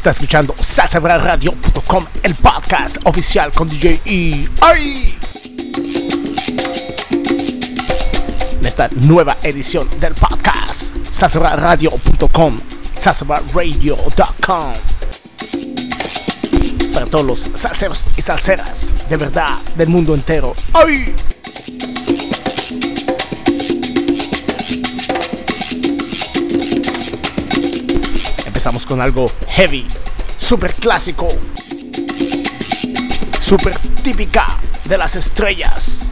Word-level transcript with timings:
Está 0.00 0.12
escuchando 0.12 0.54
salsabradio.com, 0.58 2.06
el 2.22 2.34
podcast 2.36 2.96
oficial 3.04 3.52
con 3.52 3.68
DJ 3.68 4.00
E. 4.06 4.48
¡Ay! 4.62 5.18
En 8.58 8.64
esta 8.66 8.88
nueva 8.94 9.36
edición 9.42 9.86
del 10.00 10.14
podcast, 10.14 10.96
salsabradio.com, 11.04 12.58
salsabradio.com. 12.94 14.72
Para 16.94 17.04
todos 17.04 17.26
los 17.26 17.46
salseros 17.54 18.06
y 18.16 18.22
salseras 18.22 18.94
de 19.06 19.16
verdad 19.18 19.58
del 19.76 19.90
mundo 19.90 20.14
entero. 20.14 20.54
¡Ay! 20.72 21.14
Empezamos 28.70 28.86
con 28.86 29.00
algo 29.00 29.28
heavy, 29.48 29.84
super 30.36 30.72
clásico, 30.72 31.26
super 33.40 33.76
típica 34.04 34.46
de 34.84 34.96
las 34.96 35.16
estrellas. 35.16 36.02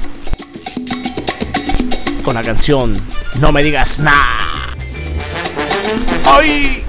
Con 2.24 2.34
la 2.34 2.42
canción 2.42 3.00
No 3.38 3.52
me 3.52 3.62
digas 3.62 4.00
nada. 4.00 4.74
¡Ay! 6.24 6.84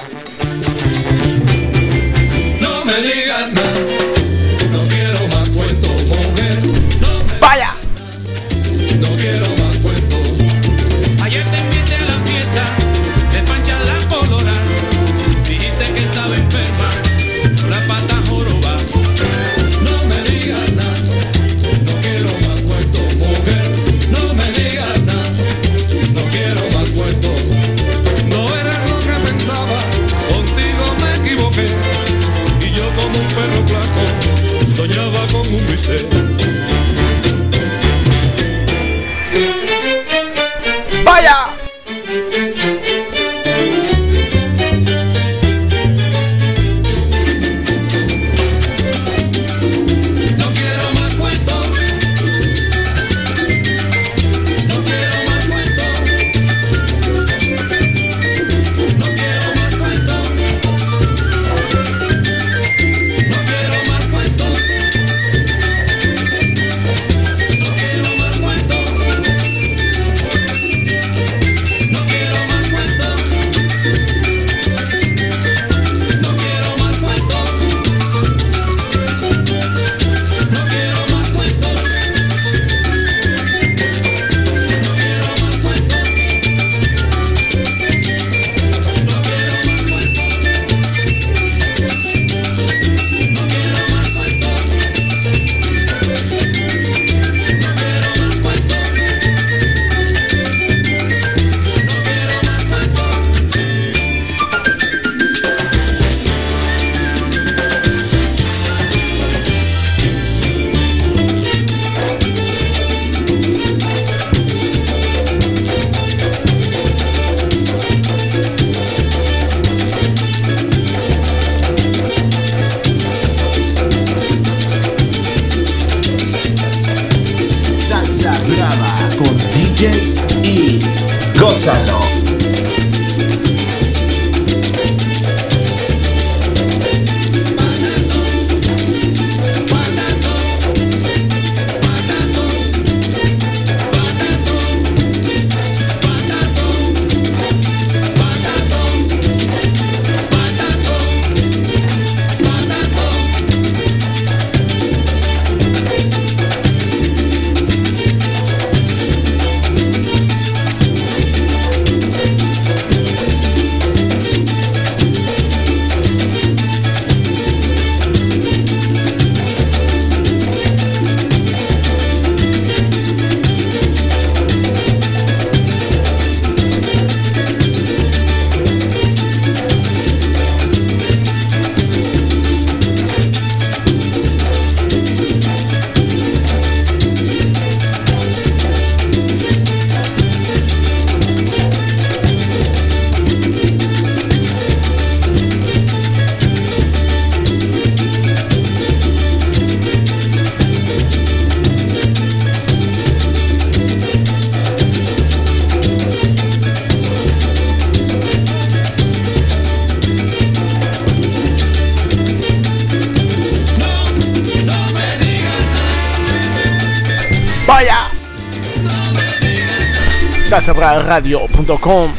radio.com 220.50 222.12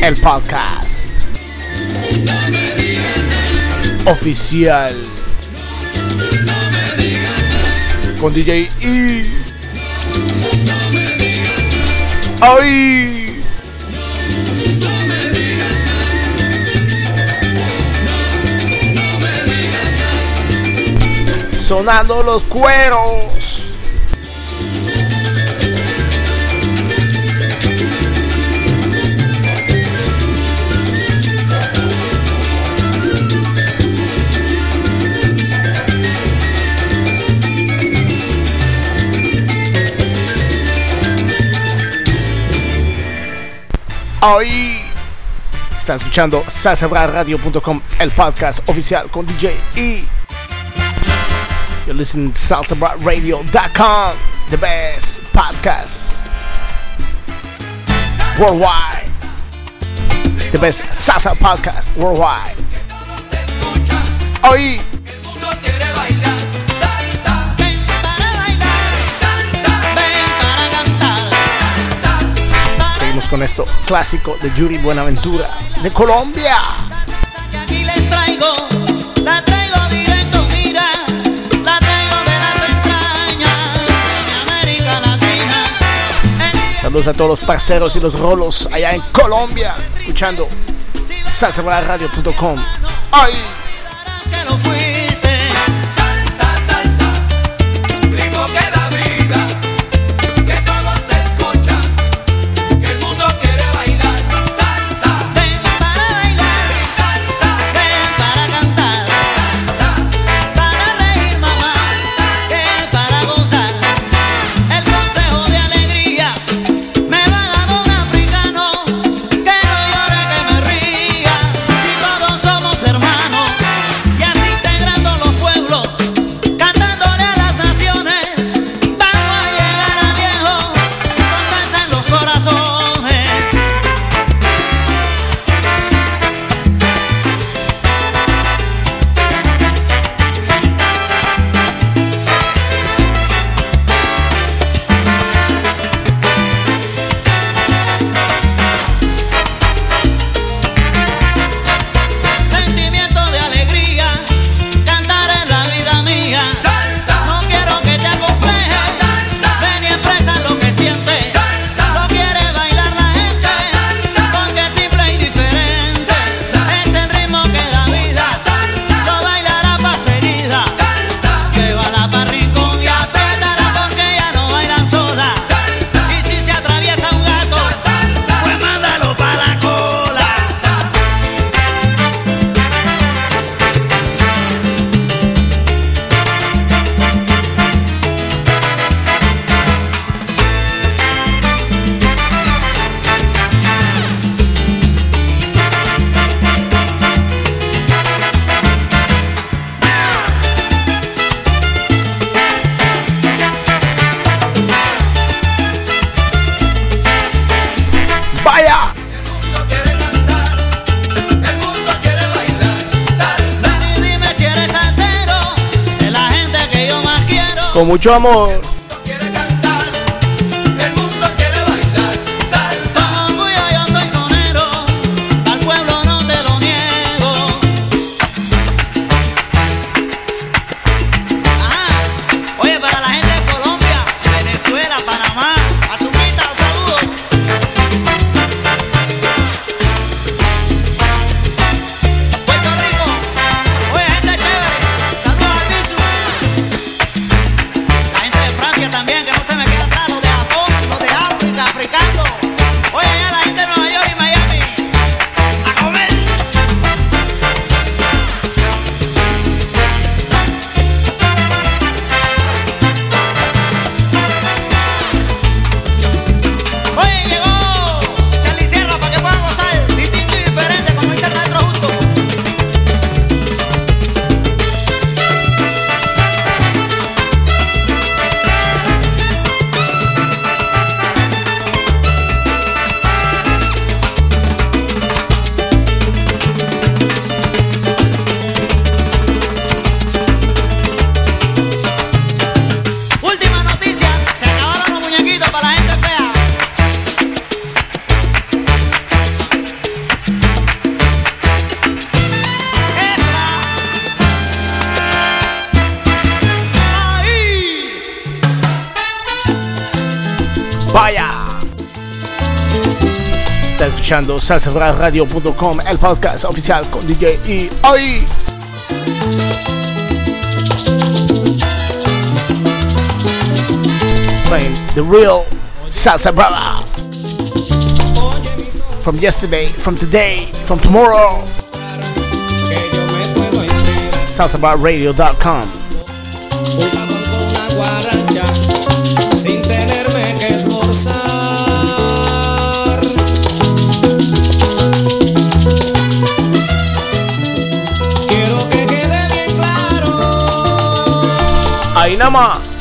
El 0.00 0.16
podcast 0.16 1.10
oficial 4.06 4.96
con 8.18 8.32
DJ 8.32 8.70
E. 8.80 9.26
¡Ay! 12.40 13.42
Sonando 21.58 22.22
los 22.22 22.42
cueros. 22.44 23.21
Hoy 44.24 44.80
están 45.76 45.96
escuchando 45.96 46.44
salsabraradio.com, 46.46 47.80
el 47.98 48.12
podcast 48.12 48.68
oficial 48.68 49.10
con 49.10 49.26
DJ 49.26 49.56
E. 49.74 50.04
You're 51.86 51.98
listening 51.98 52.30
to 52.30 52.38
salsabraradio.com, 52.38 54.16
the 54.50 54.58
best 54.58 55.24
podcast 55.32 56.28
worldwide. 58.38 59.10
The 60.52 60.58
best 60.60 60.82
salsa 60.92 61.34
podcast 61.34 61.96
worldwide. 61.96 62.54
Hoy 64.44 64.80
con 73.32 73.42
esto 73.42 73.64
clásico 73.86 74.36
de 74.42 74.52
Yuri 74.52 74.76
Buenaventura 74.76 75.48
de 75.82 75.90
Colombia. 75.90 76.58
Saludos 86.82 87.06
a 87.06 87.14
todos 87.14 87.30
los 87.30 87.40
parceros 87.40 87.96
y 87.96 88.00
los 88.00 88.20
rolos 88.20 88.68
allá 88.70 88.92
en 88.92 89.00
Colombia, 89.12 89.76
escuchando 89.96 90.46
salsabalaradio.com. 91.30 92.62
¡Ay! 93.12 93.61
mucho 218.02 218.14
amor. 218.14 218.71
salsabradio.com, 314.42 315.80
el 315.86 315.98
podcast 315.98 316.44
oficial 316.44 316.84
con 316.90 317.06
DJ 317.06 317.38
y 317.46 317.70
hoy. 317.84 318.26
Playing 324.48 324.74
the 324.94 325.02
real 325.02 325.44
Salsa 325.88 326.34
Brava. 326.34 326.84
From 329.02 329.16
yesterday, 329.18 329.66
from 329.66 329.96
today, 329.96 330.46
from 330.66 330.80
tomorrow. 330.80 331.44
SalsaBarRadio.com. 334.28 335.68
Nama. 352.22 352.71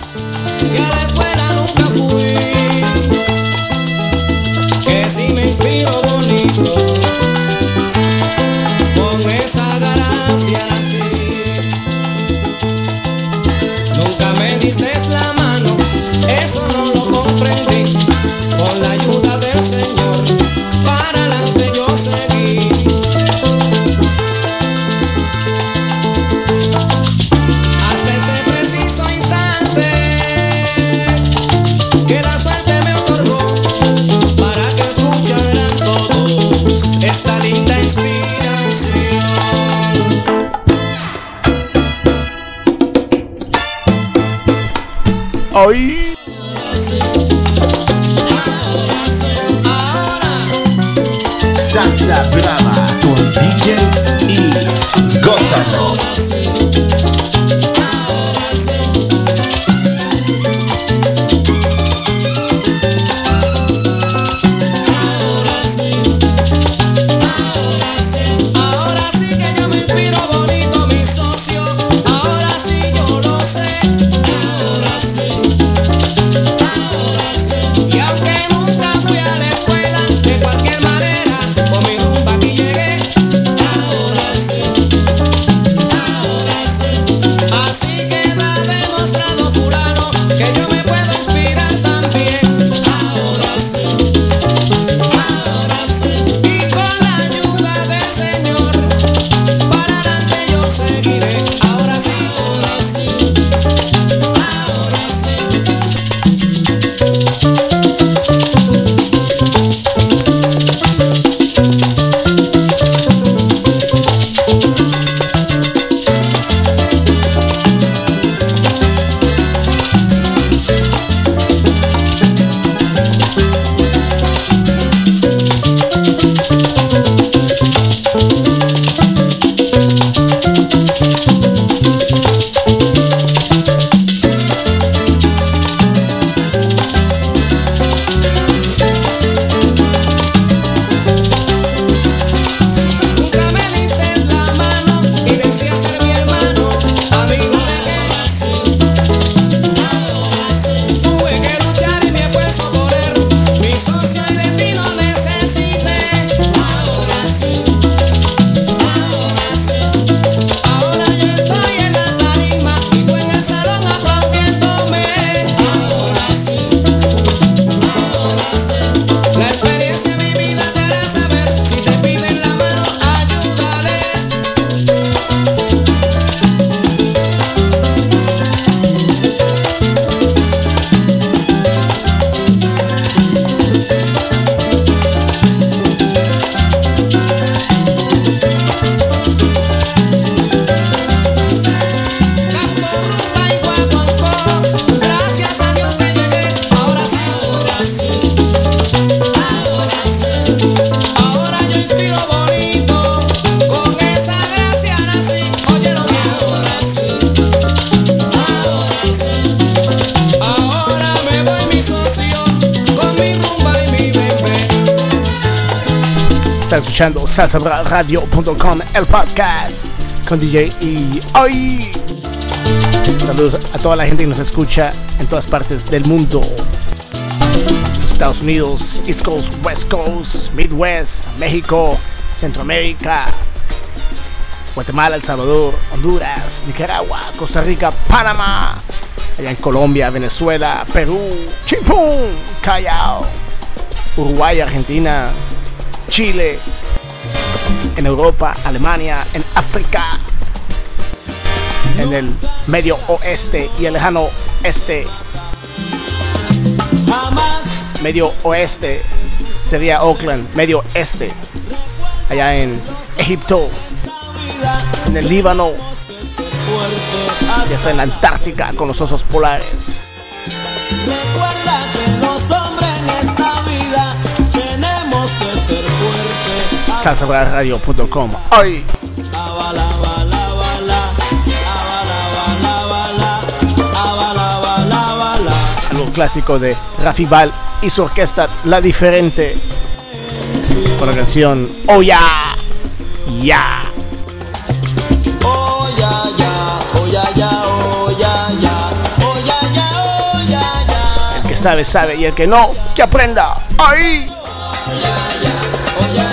salsaradio.com, 217.31 218.79
el 218.93 219.05
podcast 219.05 219.85
con 220.27 220.37
DJ 220.37 220.65
y 220.81 221.21
hoy. 221.39 221.89
Saludos 223.25 223.57
a 223.73 223.77
toda 223.77 223.95
la 223.95 224.05
gente 224.05 224.23
que 224.23 224.29
nos 224.29 224.39
escucha 224.39 224.91
en 225.17 225.27
todas 225.27 225.47
partes 225.47 225.89
del 225.89 226.03
mundo. 226.03 226.41
Estados 228.05 228.41
Unidos, 228.41 229.01
East 229.07 229.23
Coast, 229.23 229.53
West 229.63 229.89
Coast, 229.89 230.51
Midwest, 230.55 231.27
México, 231.39 231.97
Centroamérica, 232.33 233.27
Guatemala, 234.75 235.15
El 235.15 235.21
Salvador, 235.21 235.73
Honduras, 235.93 236.65
Nicaragua, 236.67 237.31
Costa 237.37 237.61
Rica, 237.61 237.91
Panamá, 238.09 238.77
allá 239.39 239.51
en 239.51 239.55
Colombia, 239.55 240.09
Venezuela, 240.09 240.85
Perú, 240.91 241.17
Chimpún, 241.65 242.35
Callao, 242.61 243.25
Uruguay, 244.17 244.59
Argentina, 244.59 245.31
Chile, 246.09 246.59
en 247.97 248.05
Europa, 248.05 248.55
Alemania, 248.63 249.25
en 249.33 249.43
África, 249.55 250.19
en 251.97 252.13
el 252.13 252.35
medio 252.67 252.97
oeste 253.07 253.69
y 253.79 253.85
el 253.85 253.93
lejano 253.93 254.29
este. 254.63 255.07
Medio 258.01 258.33
oeste 258.43 259.03
sería 259.63 260.03
Oakland, 260.03 260.53
medio 260.55 260.83
este, 260.93 261.31
allá 262.29 262.55
en 262.55 262.81
Egipto, 263.17 263.69
en 265.05 265.17
el 265.17 265.29
Líbano, 265.29 265.71
y 267.69 267.73
hasta 267.73 267.91
en 267.91 267.97
la 267.97 268.03
Antártica 268.03 268.73
con 268.75 268.87
los 268.87 268.99
osos 269.01 269.23
polares. 269.23 270.01
Lava, 284.93 285.39
la. 285.39 285.89
algo 285.89 286.05
clásico 286.13 286.59
de 286.59 286.77
Rafi 287.03 287.25
Val 287.25 287.51
y 287.81 287.89
su 287.89 288.03
orquesta 288.03 288.47
La 288.65 288.79
Diferente 288.79 289.57
con 290.99 291.07
la 291.07 291.15
canción 291.15 291.67
Oh 291.87 292.03
Ya, 292.03 292.55
Ya. 293.41 293.83
Oh 295.43 295.89
ya 295.97 296.23
ya, 296.37 296.79
oh 296.99 297.07
ya 297.07 297.23
ya, 297.35 297.49
oh 297.49 298.11
ya 298.11 298.47
ya, 298.61 298.77
oh 299.23 299.41
sabe, 301.55 301.83
sabe. 301.83 302.15
Y 302.15 302.25
el 302.25 302.33
que 302.33 302.45
no, 302.47 302.71
que 302.95 303.01
aprenda. 303.01 303.55
¡Ahí! 303.77 304.31
Tú 305.99 306.30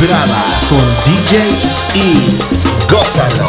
Brava 0.00 0.44
con 0.68 0.78
DJ 1.04 1.58
y 1.94 2.36
Gózalo. 2.88 3.47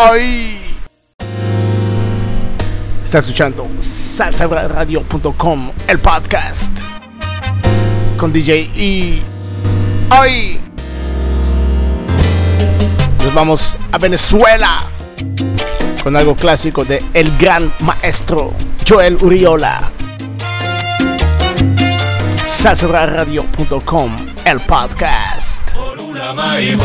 Hoy 0.00 0.56
está 3.02 3.18
escuchando 3.18 3.66
salsaradio.com, 3.80 5.72
el 5.88 5.98
podcast 5.98 6.78
con 8.16 8.32
DJ 8.32 8.60
y 8.76 9.20
hoy 10.16 10.60
nos 13.24 13.34
vamos 13.34 13.76
a 13.90 13.98
Venezuela 13.98 14.84
con 16.04 16.14
algo 16.14 16.36
clásico 16.36 16.84
de 16.84 17.02
el 17.12 17.36
gran 17.36 17.72
maestro 17.80 18.52
Joel 18.88 19.16
Uriola. 19.20 19.90
salsaradio.com, 22.44 24.16
el 24.44 24.60
podcast. 24.60 25.74
Orulama 25.76 26.60
y 26.60 26.76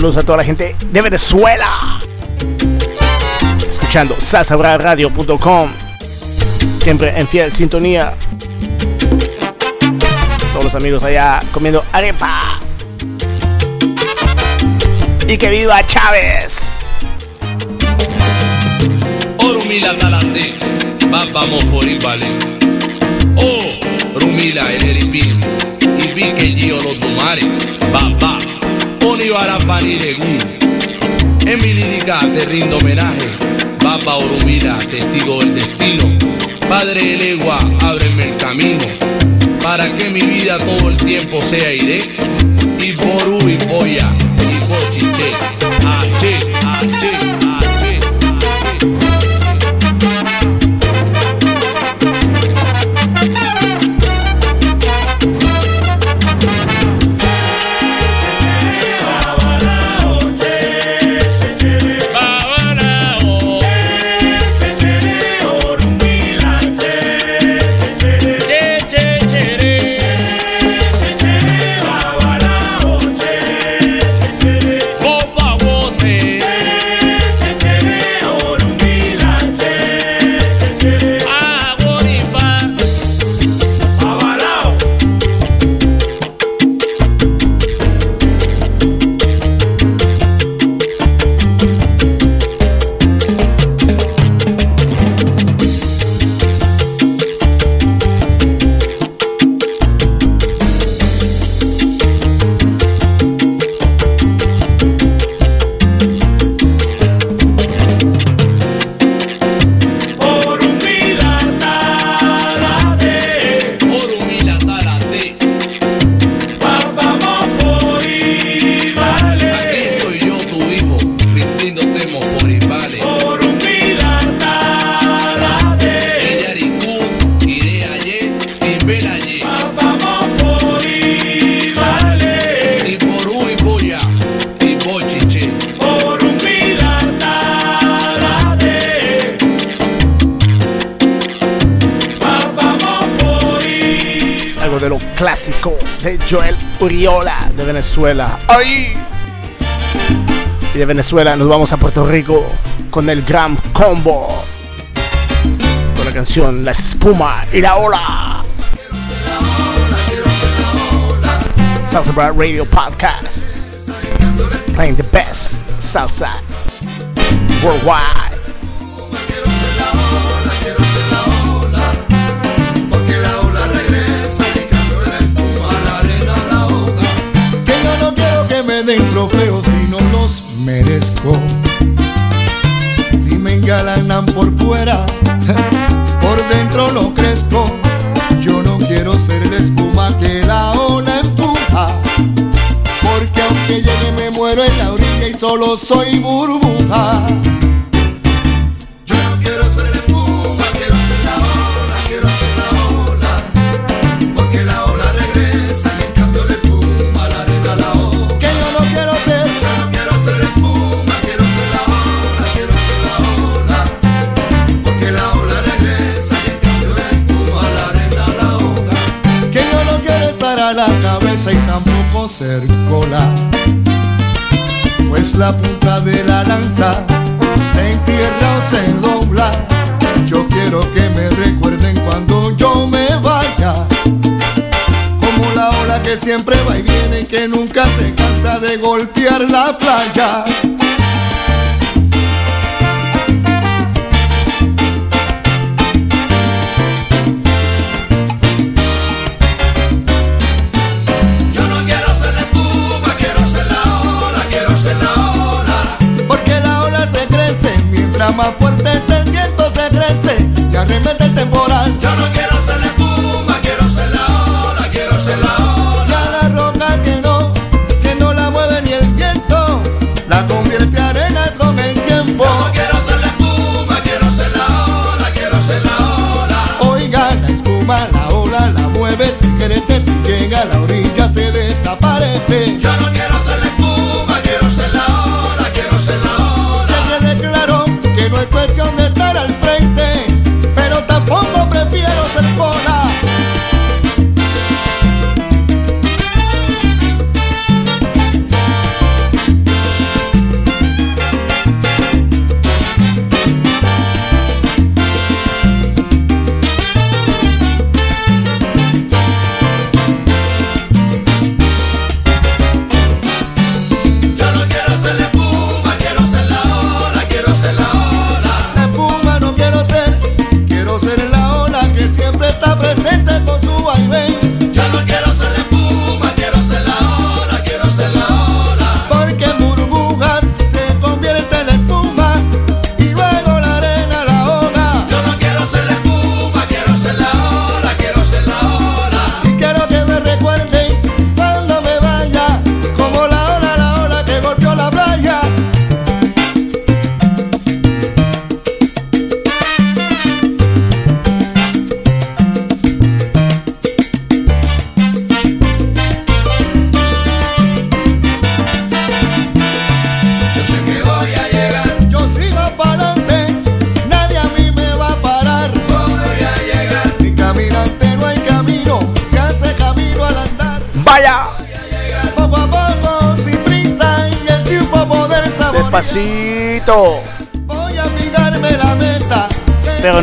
Saludos 0.00 0.16
a 0.16 0.22
toda 0.22 0.38
la 0.38 0.44
gente 0.44 0.74
de 0.80 1.02
Venezuela. 1.02 1.98
Escuchando 3.68 4.16
salsabradio.com. 4.18 5.70
Siempre 6.80 7.20
en 7.20 7.28
fiel 7.28 7.52
sintonía. 7.52 8.14
Todos 10.54 10.64
los 10.64 10.74
amigos 10.74 11.04
allá 11.04 11.42
comiendo 11.52 11.84
arepa. 11.92 12.58
Y 15.28 15.36
que 15.36 15.50
viva 15.50 15.86
Chávez. 15.86 16.86
Orumila 19.36 19.98
talante, 19.98 20.54
vamos 21.10 21.62
por 21.66 21.86
Ibale. 21.86 22.38
Oh, 23.36 24.18
Rumila 24.18 24.72
el 24.72 24.82
Eripin, 24.82 25.38
y 25.98 26.32
que 26.32 26.54
yo 26.54 26.80
los 26.80 26.98
tomare, 26.98 27.42
baba, 27.92 28.29
Onibara 29.04 29.58
Paniregún. 29.66 30.38
En 31.46 31.58
mi 31.62 31.74
lírica 31.74 32.20
te 32.34 32.44
rindo 32.44 32.78
homenaje, 32.78 33.28
Baba 33.82 34.16
Orumila, 34.16 34.78
testigo 34.78 35.40
del 35.40 35.54
destino. 35.54 36.04
Padre 36.68 37.16
legua, 37.16 37.58
ábreme 37.82 38.28
el 38.28 38.36
camino, 38.36 38.84
para 39.62 39.92
que 39.94 40.10
mi 40.10 40.20
vida 40.20 40.58
todo 40.58 40.90
el 40.90 40.96
tiempo 40.96 41.42
sea 41.42 41.72
iré. 41.72 42.02
Y 42.80 42.92
por 42.92 43.50
y 43.50 43.56
boya, 43.66 44.10
clásico 145.16 145.76
de 146.02 146.18
Joel 146.28 146.56
Uriola 146.80 147.50
de 147.56 147.64
Venezuela. 147.64 148.38
¡Ay! 148.48 148.96
Y 150.74 150.78
de 150.78 150.86
Venezuela 150.86 151.36
nos 151.36 151.48
vamos 151.48 151.72
a 151.72 151.76
Puerto 151.76 152.06
Rico 152.06 152.46
con 152.90 153.08
el 153.10 153.22
gran 153.22 153.56
combo. 153.72 154.44
Con 155.96 156.04
la 156.04 156.12
canción 156.12 156.64
La 156.64 156.70
espuma 156.70 157.44
y 157.52 157.60
la 157.60 157.76
ola. 157.76 158.44
Salsa 161.84 162.12
Radio 162.12 162.64
Podcast. 162.64 163.48
Playing 164.74 164.96
the 164.96 165.02
best 165.10 165.66
salsa 165.78 166.40
worldwide. 167.64 168.19
manden 178.98 179.62
si 179.62 179.90
no 179.90 179.98
los 180.10 180.42
merezco. 180.64 181.34
Si 183.22 183.36
me 183.36 183.54
engalanan 183.54 184.26
por 184.26 184.52
fuera, 184.58 185.06
por 186.20 186.48
dentro 186.48 186.90
no 186.92 187.14
crezco. 187.14 187.70
Yo 188.40 188.62
no 188.62 188.78
quiero 188.78 189.18
ser 189.18 189.48
de 189.48 189.58
espuma 189.58 190.16
que 190.18 190.44
la 190.44 190.72
ola 190.72 191.20
empuja. 191.20 191.88
Porque 193.02 193.42
aunque 193.42 193.74
llegue 193.76 194.12
me 194.16 194.30
muero 194.30 194.64
en 194.64 194.78
la 194.78 194.92
orilla 194.92 195.28
y 195.28 195.38
solo 195.38 195.78
soy 195.78 196.18
burbuja. 196.18 197.26
hacer 222.30 222.62
cola, 222.88 223.28
pues 225.08 225.34
la 225.34 225.50
punta 225.50 226.00
de 226.00 226.22
la 226.22 226.44
lanza 226.44 227.04
se 227.72 227.90
entierra 227.90 228.48
o 228.56 228.70
se 228.70 228.92
dobla. 229.00 229.50
Yo 230.26 230.46
quiero 230.46 230.80
que 230.92 231.08
me 231.08 231.28
recuerden 231.30 231.98
cuando 232.06 232.56
yo 232.56 232.86
me 232.86 233.08
vaya, 233.16 233.84
como 234.04 235.54
la 235.56 235.70
ola 235.80 236.00
que 236.02 236.16
siempre 236.16 236.54
va 236.68 236.78
y 236.78 236.82
viene, 236.82 237.20
y 237.22 237.24
que 237.24 237.48
nunca 237.48 237.84
se 237.98 238.14
cansa 238.14 238.60
de 238.60 238.76
golpear 238.76 239.40
la 239.50 239.76
playa. 239.76 240.44
más 258.34 258.50
fuerte 258.58 258.90
es 258.90 259.14
el 259.14 259.30
viento 259.30 259.70
se 259.70 259.88
crece 259.88 260.48
y 260.72 260.76
arremete 260.76 261.24
el 261.24 261.34
temporal. 261.34 261.98
Yo 262.00 262.14
no 262.16 262.39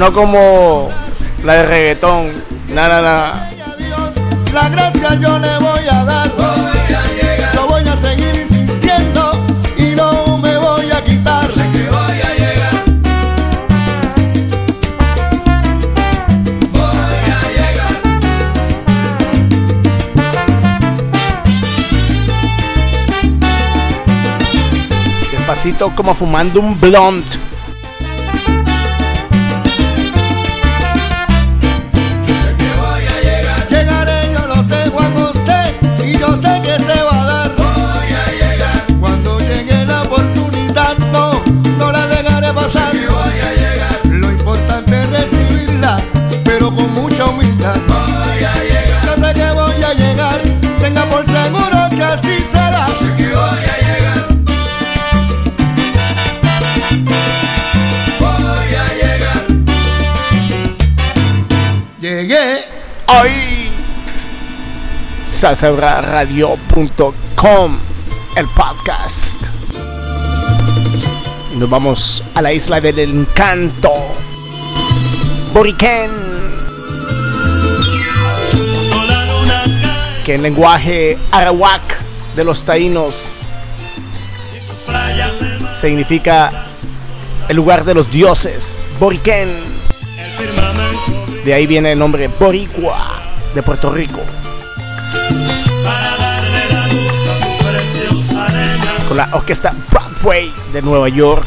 no 0.07 0.13
como 0.13 0.89
la 1.43 1.53
de 1.53 1.63
reggaetón. 1.63 2.31
Na, 2.73 2.87
na, 2.87 3.01
na. 3.01 3.49
La 4.53 4.69
gracia 4.69 5.15
yo 5.15 5.37
le 5.39 5.57
voy 5.57 5.87
a 5.89 6.03
dar. 6.03 6.31
Lo 7.53 7.67
voy 7.67 7.87
a 7.87 7.99
seguir 7.99 8.35
insistiendo 8.35 9.31
y 9.77 9.95
no 9.95 10.37
me 10.37 10.57
voy 10.57 10.91
a 10.91 11.03
quitar. 11.03 11.51
Sé 11.51 11.69
que 11.71 11.89
voy 11.89 12.21
a 12.21 12.33
llegar. 12.35 12.83
Voy 16.71 16.81
a 17.35 17.51
llegar. 17.57 17.93
Despacito 25.31 25.93
como 25.95 26.13
fumando 26.13 26.59
un 26.61 26.79
blunt. 26.79 27.46
salsabradio.com, 65.37 67.77
el 68.35 68.47
podcast. 68.47 69.43
Nos 71.55 71.69
vamos 71.69 72.23
a 72.33 72.41
la 72.41 72.51
isla 72.53 72.81
del 72.81 72.97
encanto. 72.97 73.91
Boriquén. 75.53 76.09
Que 80.25 80.33
en 80.33 80.41
lenguaje 80.41 81.19
arawak 81.29 81.99
de 82.35 82.43
los 82.43 82.65
taínos 82.65 83.43
significa 85.79 86.65
el 87.47 87.55
lugar 87.55 87.85
de 87.85 87.93
los 87.93 88.09
dioses, 88.09 88.75
Boriquén. 88.99 89.55
De 91.45 91.53
ahí 91.53 91.67
viene 91.67 91.91
el 91.91 91.99
nombre 91.99 92.27
Boricua 92.27 93.21
de 93.53 93.61
Puerto 93.61 93.91
Rico. 93.91 94.21
la 99.17 99.29
orquesta 99.33 99.73
Broadway 99.89 100.53
de 100.71 100.81
Nueva 100.83 101.09
York 101.09 101.43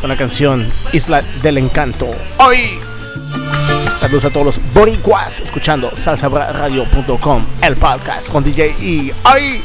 con 0.00 0.08
la 0.08 0.16
canción 0.16 0.66
Isla 0.92 1.20
del 1.42 1.58
Encanto. 1.58 2.08
Hoy 2.38 2.78
saludos 4.00 4.24
a 4.24 4.30
todos 4.30 4.46
los 4.46 4.72
boricuas 4.72 5.40
escuchando 5.40 5.92
salsabradio.com, 5.94 7.44
el 7.60 7.76
podcast 7.76 8.30
con 8.30 8.42
DJ 8.42 8.74
y 8.80 9.12
hoy. 9.30 9.62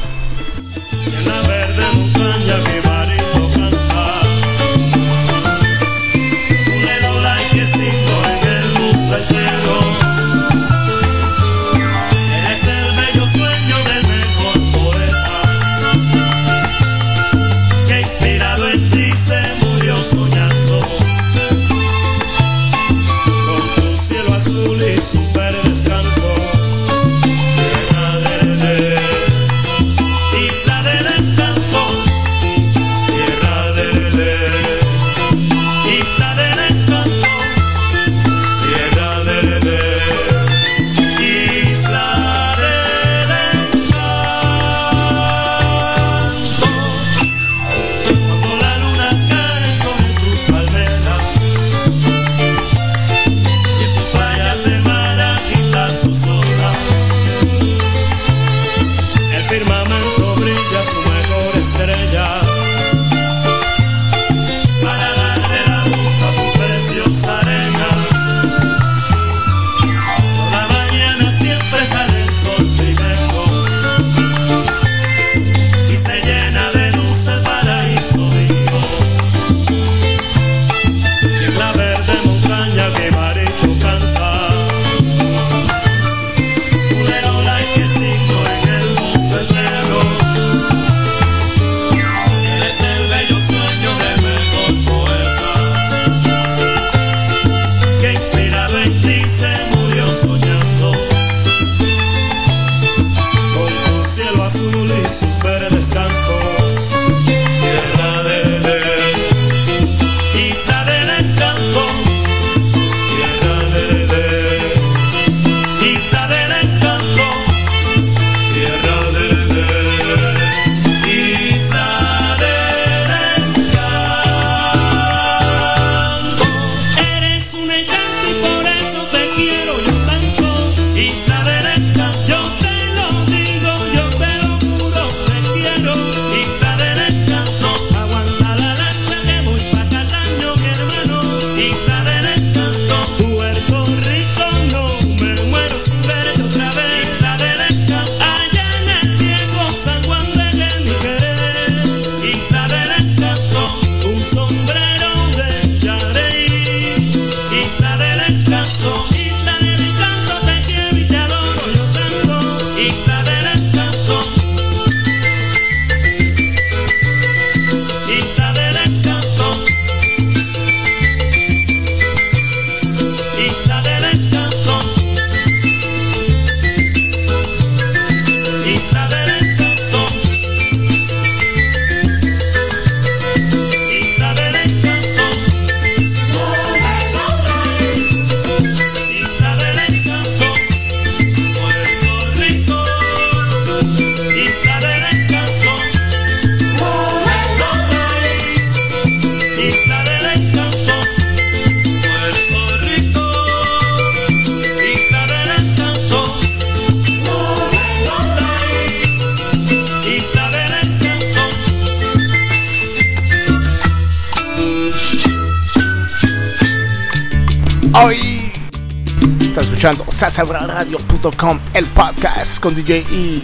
escuchando 219.78 220.10
sasabralradio.com, 220.10 221.60
el 221.72 221.86
podcast 221.86 222.60
con 222.60 222.74
DJ 222.74 223.06
E. 223.12 223.42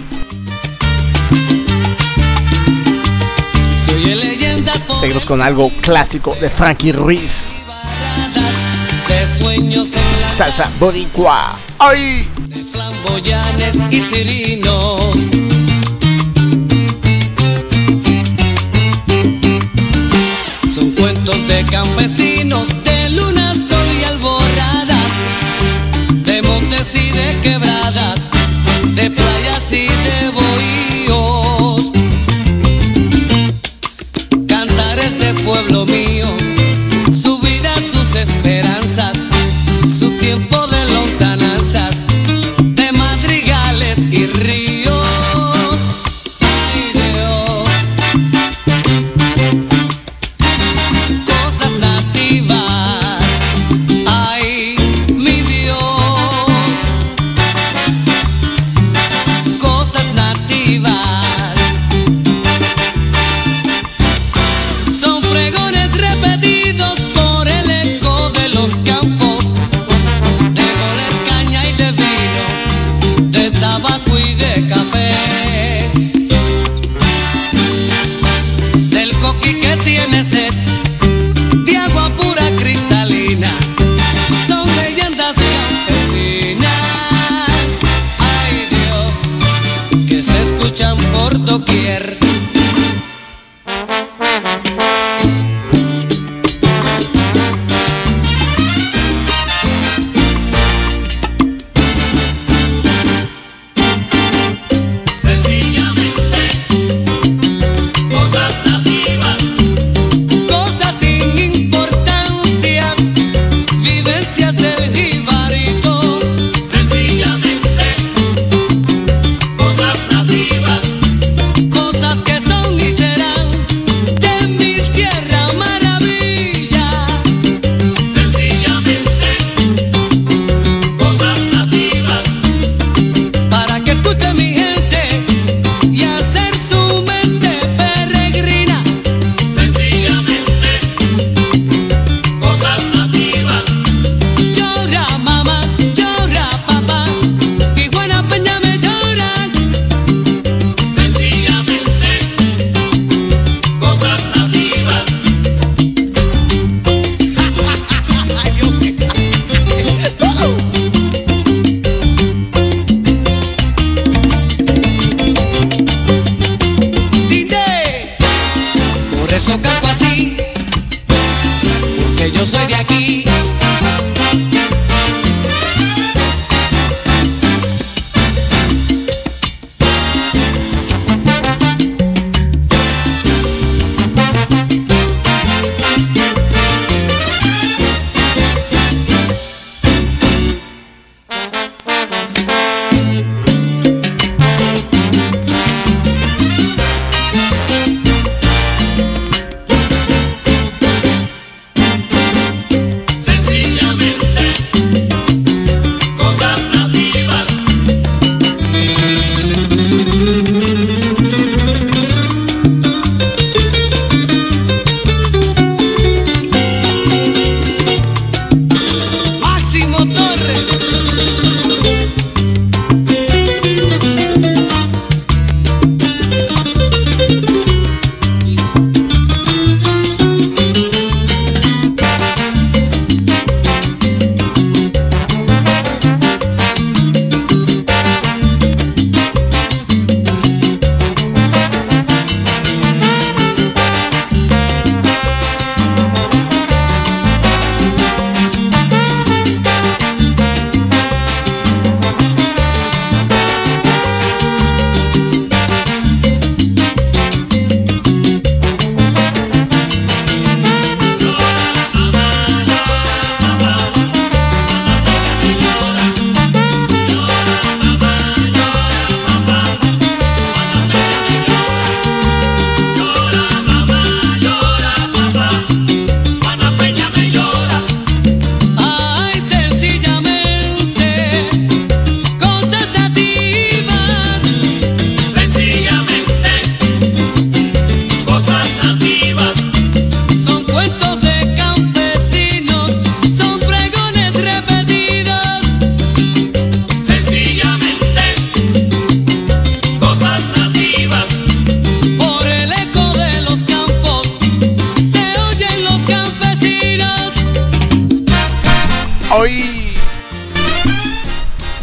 Seguimos 4.99 5.25
con 5.27 5.41
algo 5.41 5.71
clásico 5.81 6.35
de 6.41 6.51
Frankie 6.51 6.91
Ruiz. 6.91 7.63
Salsa 10.33 10.69
boricua. 10.81 11.57
¡Ay! 11.79 12.29
De 12.49 12.65
flamboyanes 12.65 13.77
y 13.91 14.01
tirinos. 14.01 15.04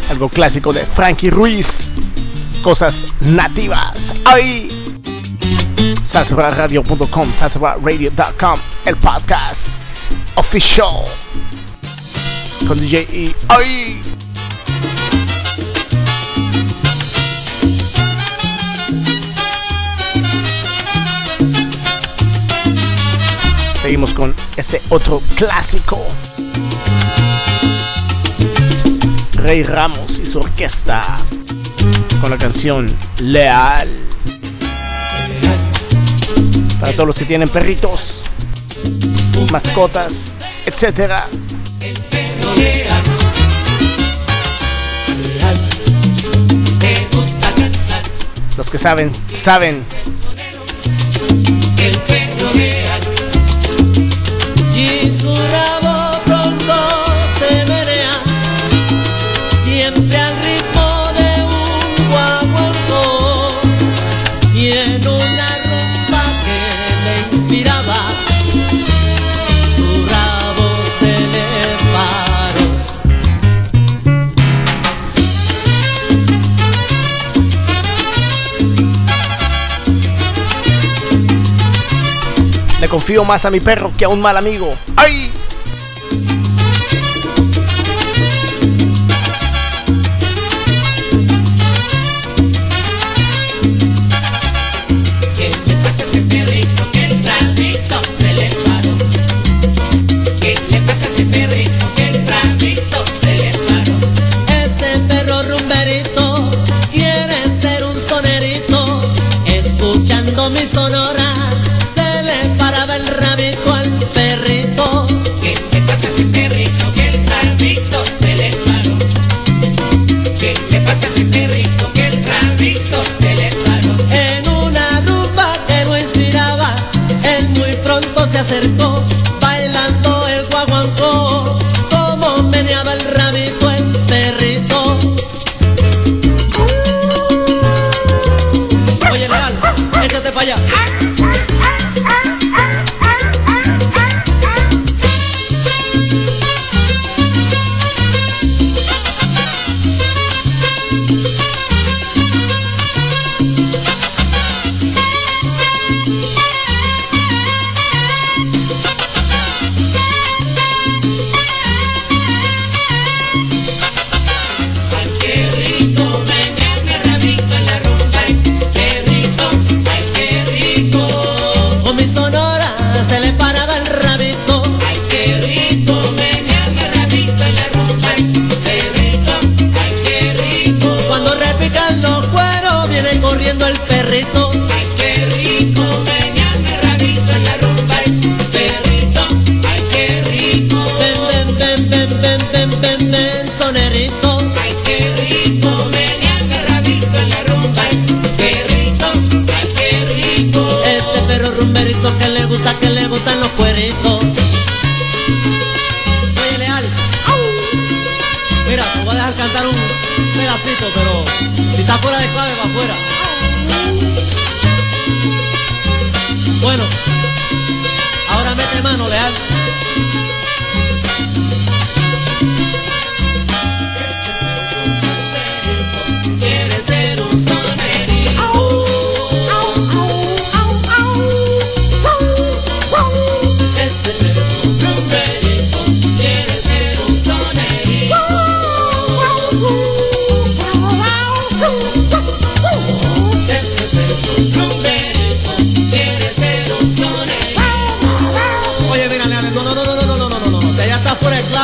Algo 0.09 0.29
clásico 0.29 0.71
de 0.71 0.85
Frankie 0.85 1.29
Ruiz. 1.29 1.91
Cosas 2.63 3.07
nativas. 3.19 4.13
Hoy. 4.33 4.69
salsabradio.com, 6.01 7.33
salsabradio.com, 7.33 8.59
el 8.85 8.95
podcast 8.95 9.75
official 10.35 11.03
con 12.65 12.79
DJ. 12.79 13.35
Seguimos 23.81 24.13
con 24.13 24.33
este 24.55 24.81
otro 24.89 25.21
clásico. 25.35 25.99
Rey 29.41 29.63
Ramos 29.63 30.19
y 30.19 30.25
su 30.27 30.39
orquesta 30.39 31.17
con 32.19 32.29
la 32.29 32.37
canción 32.37 32.87
Leal. 33.19 33.89
Para 36.79 36.93
todos 36.93 37.07
los 37.07 37.17
que 37.17 37.25
tienen 37.25 37.49
perritos, 37.49 38.15
mascotas, 39.51 40.37
etcétera. 40.65 41.27
Los 48.57 48.69
que 48.69 48.77
saben, 48.77 49.11
saben. 49.33 49.83
confío 82.91 83.23
más 83.23 83.45
a 83.45 83.49
mi 83.49 83.61
perro 83.61 83.89
que 83.97 84.03
a 84.03 84.09
un 84.09 84.19
mal 84.19 84.35
amigo. 84.35 84.75
¡Ay! 84.97 85.31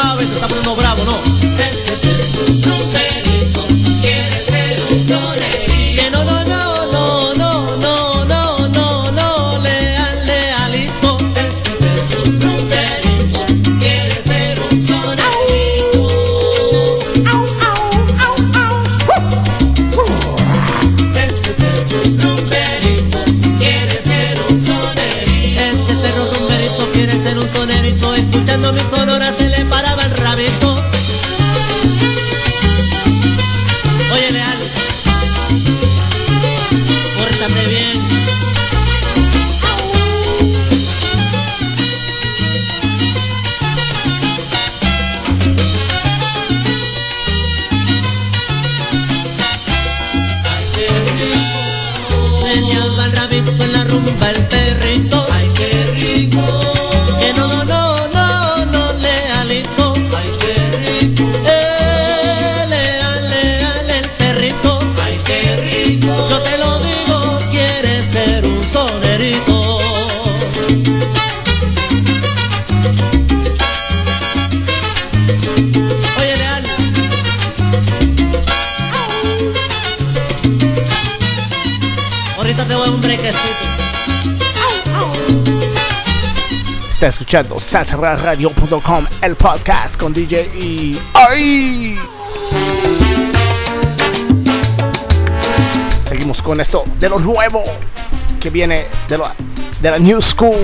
sabes, 0.07 0.29
te 0.29 0.35
está 0.35 0.47
poniendo 0.47 0.75
bravo, 0.75 1.03
¿no? 1.03 1.56
Escuchando 87.27 87.59
salsaradio.com, 87.59 89.05
el 89.21 89.35
podcast 89.35 89.99
con 89.99 90.13
DJ 90.13 90.49
y 90.55 90.97
¡Ay! 91.13 91.97
Seguimos 96.07 96.41
con 96.41 96.61
esto 96.61 96.85
de 96.97 97.09
lo 97.09 97.19
nuevo 97.19 97.65
que 98.39 98.49
viene 98.49 98.85
de, 99.09 99.17
lo- 99.17 99.29
de 99.81 99.91
la 99.91 99.99
New 99.99 100.21
School, 100.21 100.55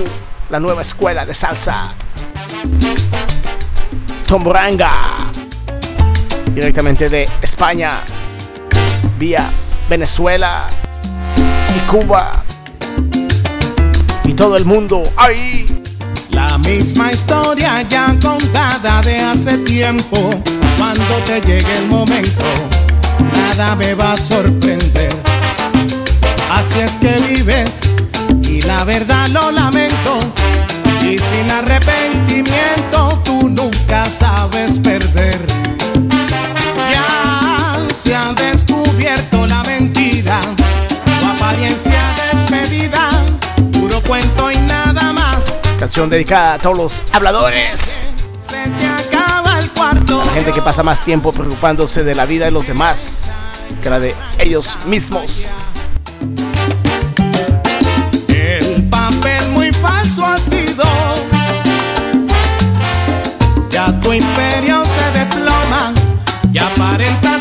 la 0.48 0.58
nueva 0.58 0.80
escuela 0.80 1.26
de 1.26 1.34
salsa. 1.34 1.92
Tomboranga, 4.26 4.90
directamente 6.54 7.10
de 7.10 7.28
España, 7.42 7.98
vía 9.18 9.50
Venezuela 9.90 10.68
y 11.76 11.90
Cuba 11.90 12.42
y 14.24 14.32
todo 14.32 14.56
el 14.56 14.64
mundo. 14.64 15.02
¡Ay! 15.14 15.63
Misma 16.66 17.12
historia 17.12 17.82
ya 17.82 18.16
contada 18.22 19.00
de 19.02 19.18
hace 19.18 19.58
tiempo. 19.58 20.30
Cuando 20.78 21.14
te 21.26 21.40
llegue 21.42 21.76
el 21.78 21.86
momento, 21.88 22.46
nada 23.34 23.76
me 23.76 23.94
va 23.94 24.12
a 24.12 24.16
sorprender. 24.16 25.14
Así 26.50 26.80
es 26.80 26.92
que 26.98 27.14
vives 27.28 27.80
y 28.48 28.62
la 28.62 28.84
verdad 28.84 29.28
lo 29.28 29.50
lamento. 29.50 30.18
Y 31.02 31.18
sin 31.18 31.50
arrepentimiento 31.50 33.20
tú 33.24 33.50
nunca 33.50 34.10
sabes 34.10 34.78
perder. 34.78 35.63
Canción 45.84 46.08
dedicada 46.08 46.54
a 46.54 46.58
todos 46.58 46.78
los 46.78 47.02
habladores, 47.12 48.08
Se 48.40 48.56
te 48.70 48.86
acaba 48.86 49.58
el 49.58 49.68
cuarto. 49.72 50.22
a 50.22 50.24
la 50.24 50.32
gente 50.32 50.50
que 50.52 50.62
pasa 50.62 50.82
más 50.82 51.02
tiempo 51.02 51.30
preocupándose 51.30 52.02
de 52.02 52.14
la 52.14 52.24
vida 52.24 52.46
de 52.46 52.52
los 52.52 52.66
demás 52.66 53.30
que 53.82 53.90
la 53.90 54.00
de 54.00 54.14
ellos 54.38 54.78
mismos. 54.86 55.44
El 58.28 58.88
papel 58.88 59.50
muy 59.50 59.70
falso 59.74 60.24
ha 60.24 60.38
sido. 60.38 60.84
Ya 63.68 64.00
tu 64.00 64.10
imperio 64.10 64.82
se 64.86 65.18
desploma, 65.18 65.92
ya 66.50 66.66
aparentas 66.66 67.33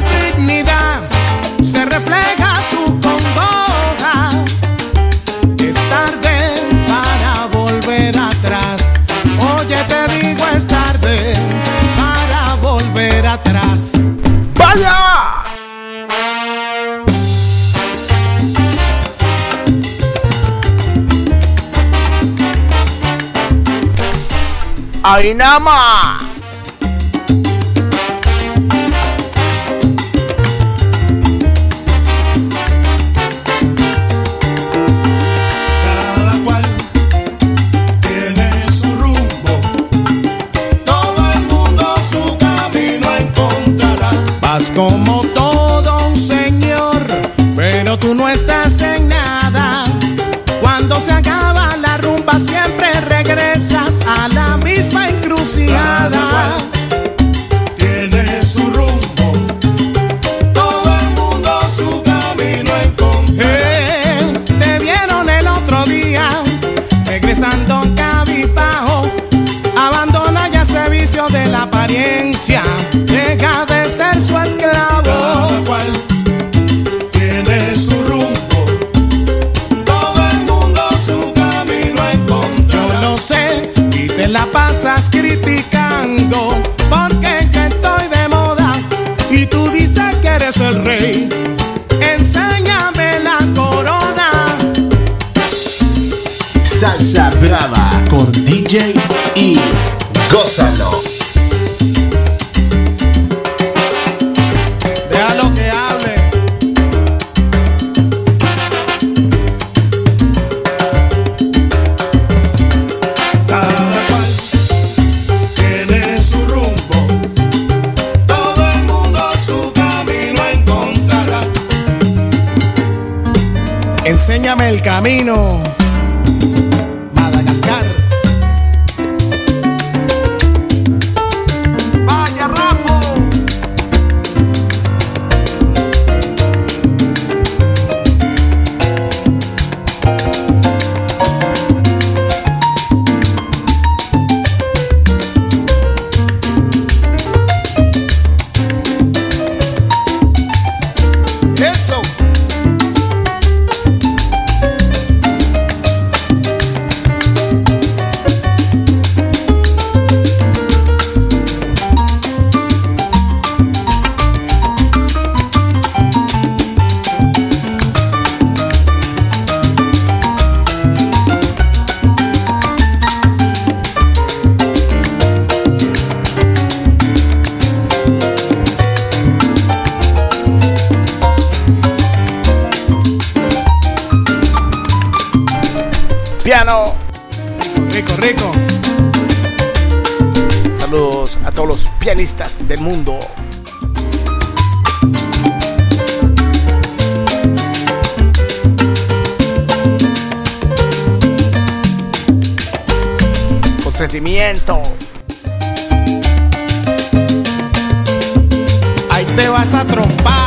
camino 42.37 43.09
encontrará. 43.19 44.11
Vas 44.41 44.71
como 44.71 45.21
todo 45.35 46.07
un 46.07 46.15
señor, 46.15 47.05
pero 47.57 47.99
tú 47.99 48.13
no 48.13 48.29
estás 48.29 48.52
te 84.23 84.29
la 84.29 84.45
pasas 84.45 85.09
criticando 85.09 86.61
porque 86.89 87.45
yo 87.51 87.61
estoy 87.63 88.07
de 88.07 88.27
moda 88.29 88.71
y 89.29 89.45
tú 89.45 89.69
dices 89.69 90.15
que 90.21 90.29
eres 90.29 90.55
el 90.57 90.85
rey. 90.85 91.27
Enséñame 91.99 93.19
la 93.19 93.37
corona. 93.53 94.29
Salsa 96.63 97.31
Brava 97.41 97.89
con 98.09 98.31
DJ 98.31 98.93
y 99.35 99.59
Gózalo. 100.31 101.12
El 124.63 124.81
camino. 124.81 125.72
Del 192.73 192.81
mundo. 192.81 193.19
Con 203.83 203.93
sentimiento. 203.93 204.81
Ahí 209.11 209.25
te 209.35 209.47
vas 209.49 209.73
a 209.75 209.85
trompar. 209.85 210.42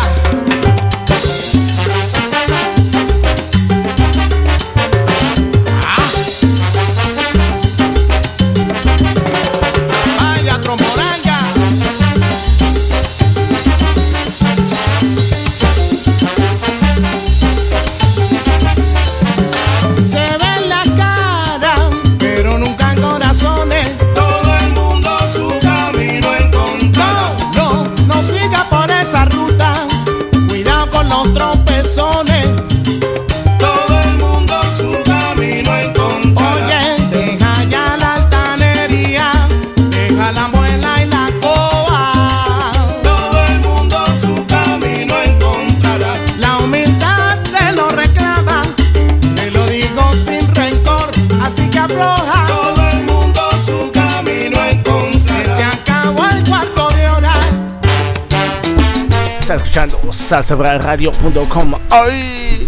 Escuchando 60.27 60.43
salsabradio.com. 60.47 61.75
¡Ay! 61.91 62.67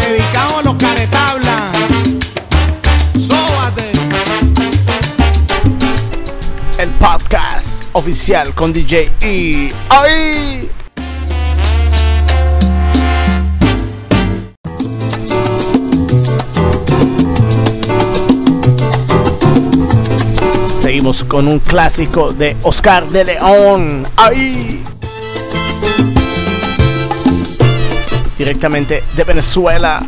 Dedicado 0.00 0.58
a 0.58 0.62
los 0.62 0.74
caretablas. 0.74 1.76
Sóbate. 3.18 3.90
El 6.78 6.88
podcast 6.90 7.84
oficial 7.92 8.54
con 8.54 8.72
DJ 8.72 9.10
E. 9.20 9.72
¡Ay! 9.88 10.70
Seguimos 20.80 21.24
con 21.24 21.46
un 21.48 21.58
clásico 21.58 22.32
de 22.32 22.56
Oscar 22.62 23.08
de 23.08 23.24
León. 23.24 24.06
¡Ay! 24.16 24.82
Directamente 28.40 29.04
de 29.14 29.24
Venezuela. 29.24 30.00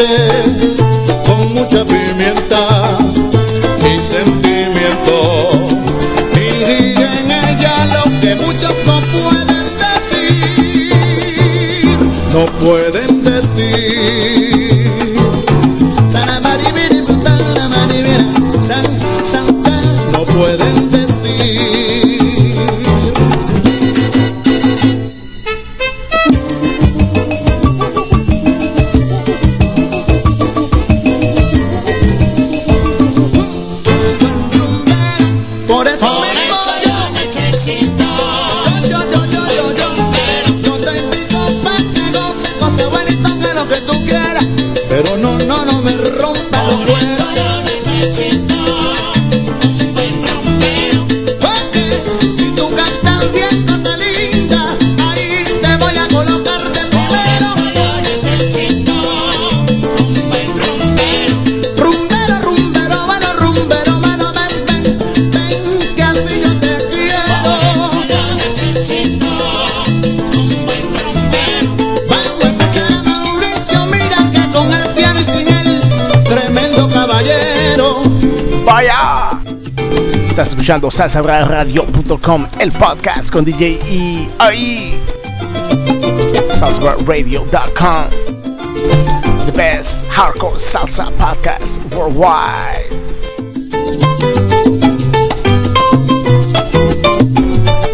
La 0.00 0.06
cante 0.06 0.76
con 1.26 1.54
mucha 1.54 1.84
pimienta 1.84 2.96
mi 3.82 3.98
sentimiento. 3.98 5.50
Y 6.34 6.38
diga 6.64 7.08
en 7.20 7.30
ella 7.30 7.74
lo 7.86 8.04
que 8.20 8.34
muchos 8.36 8.74
no 8.86 9.00
pueden 9.12 9.66
decir, 9.78 10.94
no 12.32 12.42
pueden 12.62 12.89
escuchando 80.70 80.88
salsabradio.com, 80.88 82.46
el 82.60 82.70
podcast 82.70 83.32
con 83.32 83.44
DJ 83.44 83.80
E. 83.86 84.28
¡Ay! 84.38 85.00
salsabradio.com 86.52 88.10
The 89.46 89.52
best 89.56 90.06
hardcore 90.06 90.60
salsa 90.60 91.10
podcast 91.16 91.82
worldwide. 91.92 92.88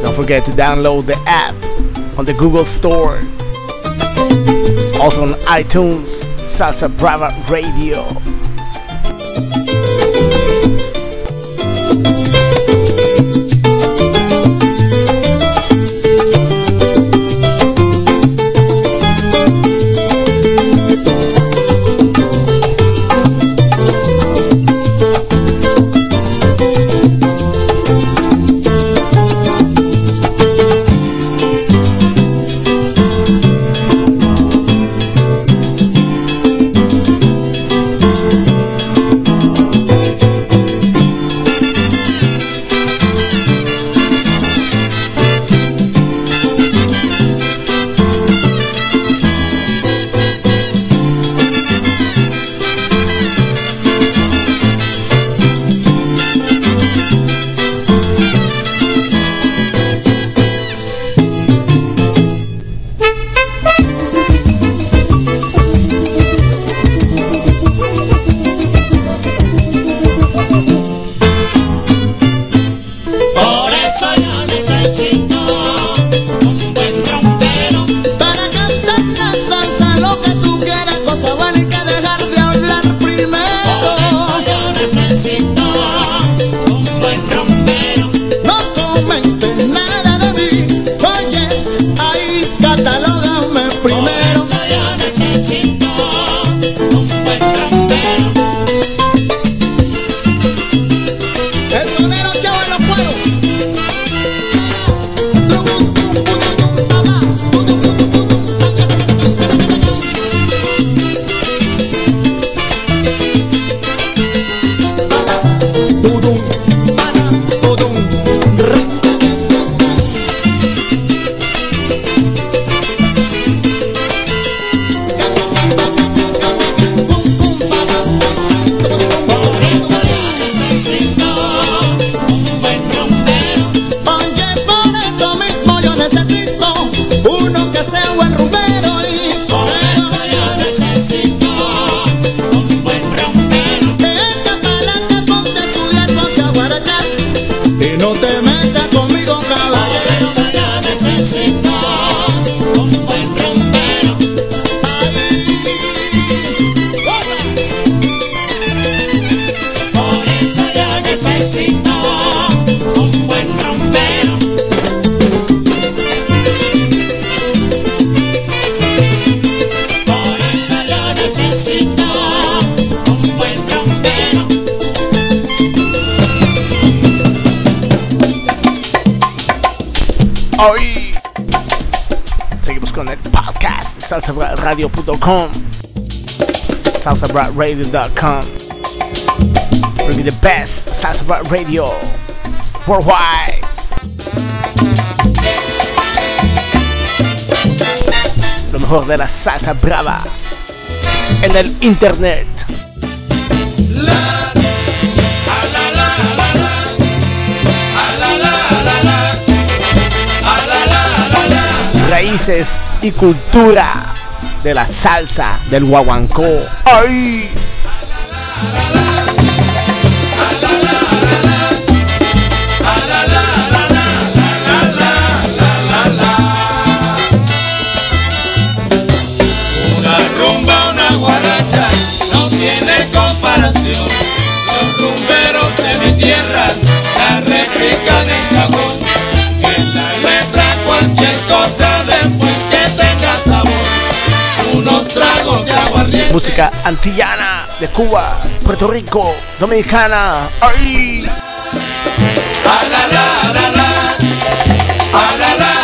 Don't 0.02 0.14
forget 0.14 0.44
to 0.44 0.52
download 0.52 1.06
the 1.06 1.16
app 1.26 1.54
on 2.18 2.26
the 2.26 2.34
Google 2.34 2.66
Store. 2.66 3.20
Also 5.00 5.22
on 5.22 5.30
iTunes, 5.48 6.26
Salsa 6.44 6.90
Brava 6.98 7.30
Radio. 7.50 8.04
salsabratradio.com, 184.20 185.50
salsabratradio.com. 186.96 188.40
Bring 190.06 190.24
the 190.24 190.32
best 190.40 190.88
Salsa 190.88 191.26
Radio 191.50 191.90
worldwide. 192.86 193.60
Lo 198.72 198.80
mejor 198.80 199.06
de 199.06 199.18
la 199.18 199.28
salsa 199.28 199.74
brava 199.74 200.22
en 201.42 201.54
el 201.54 201.76
internet. 201.82 202.55
y 213.02 213.12
cultura 213.12 214.04
de 214.64 214.74
la 214.74 214.88
salsa 214.88 215.60
del 215.70 215.84
guaguancó. 215.84 216.44
¡Ay! 216.84 217.48
Una 229.96 230.18
rumba, 230.36 230.90
una 230.90 231.16
guaracha, 231.18 231.86
no 232.32 232.48
tiene 232.48 233.08
comparación. 233.14 234.08
Los 234.66 235.00
rumberos 235.00 235.76
de 235.76 236.06
mi 236.06 236.12
tierra 236.20 236.66
la 237.18 237.40
replican 237.40 238.28
en 238.28 238.56
cajón. 238.56 238.98
Que 239.60 239.78
la 239.94 240.28
letra 240.28 240.74
cualquier 240.84 241.36
cosa. 241.42 241.95
música 246.36 246.70
antillana 246.84 247.66
de 247.80 247.88
Cuba, 247.88 248.42
Puerto 248.62 248.88
Rico, 248.88 249.34
Dominicana. 249.58 250.50
¡Ay! 250.60 251.24
A 251.26 251.32
ah, 252.66 252.82
la, 252.90 253.52
la, 253.54 253.70
la, 253.70 253.88
ah, 255.14 255.75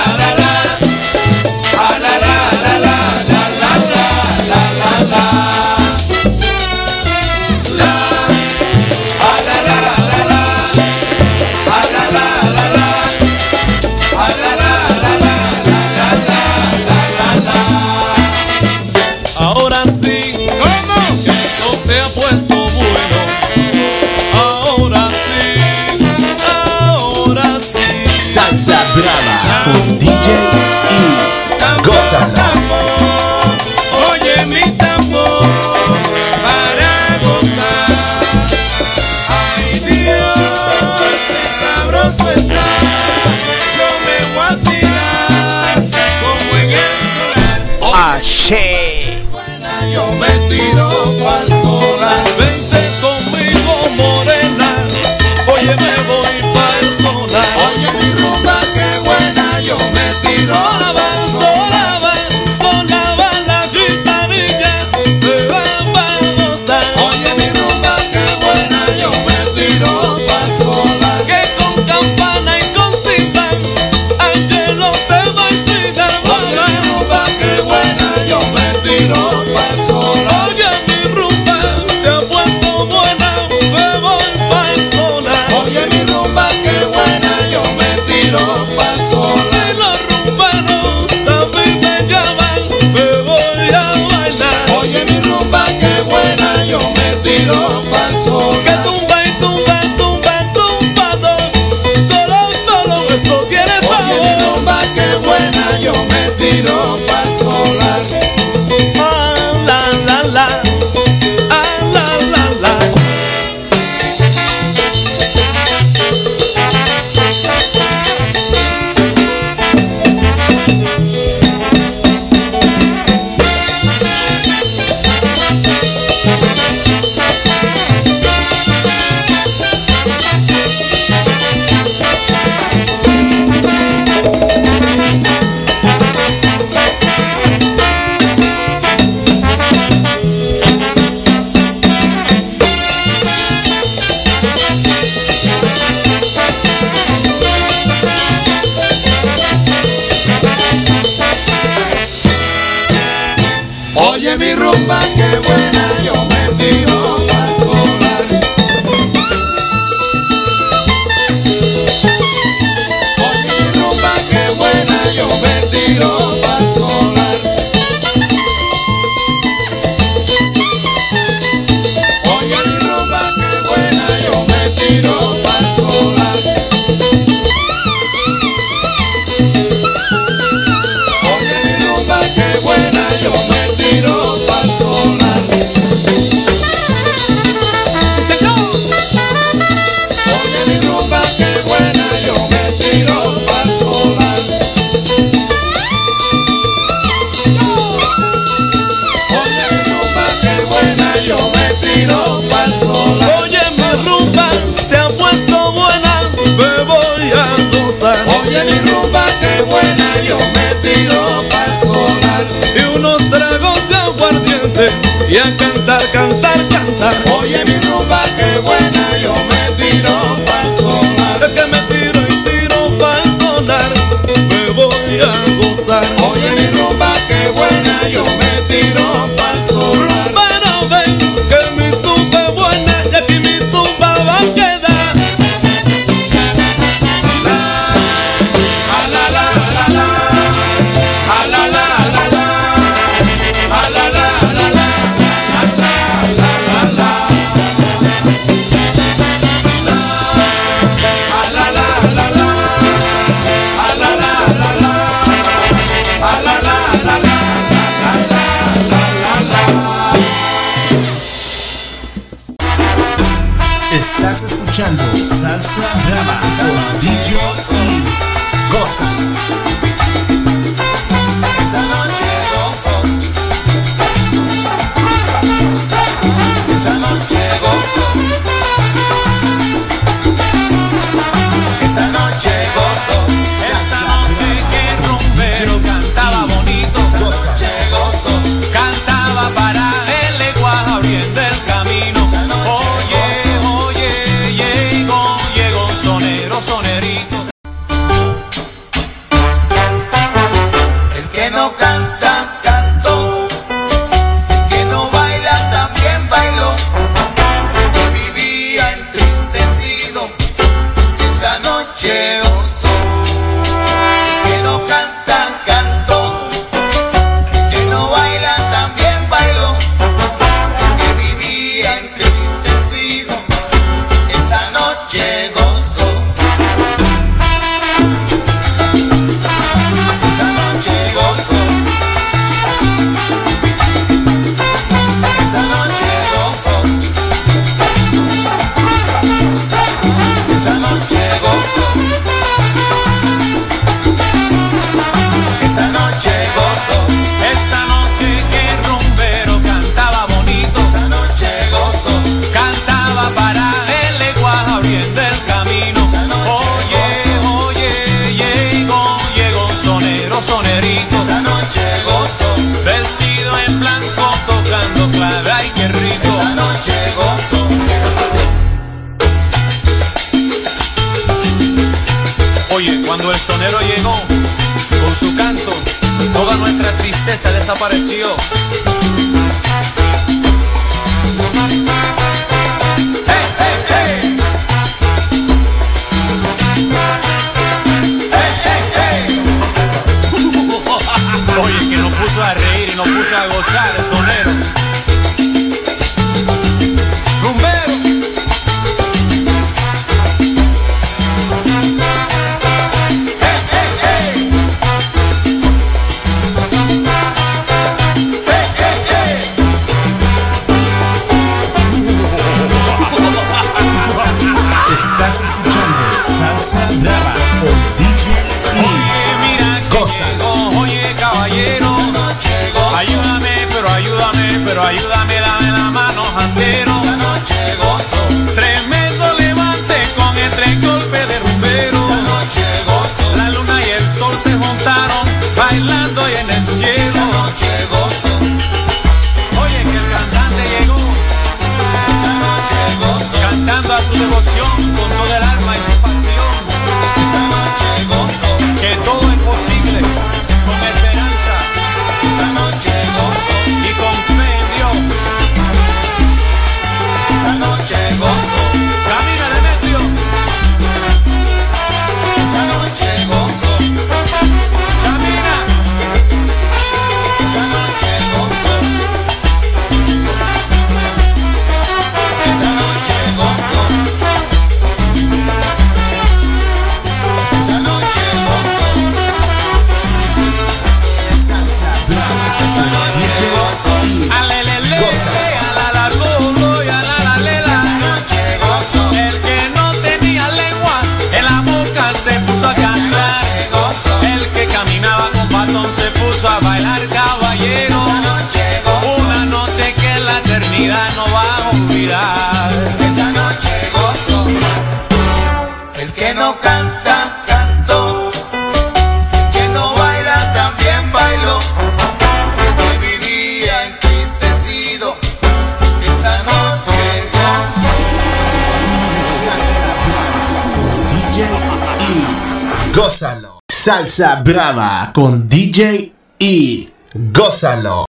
Brava 524.22 525.10
con 525.12 525.46
DJ 525.46 526.12
E. 526.38 526.88
Gózalo. 527.12 528.04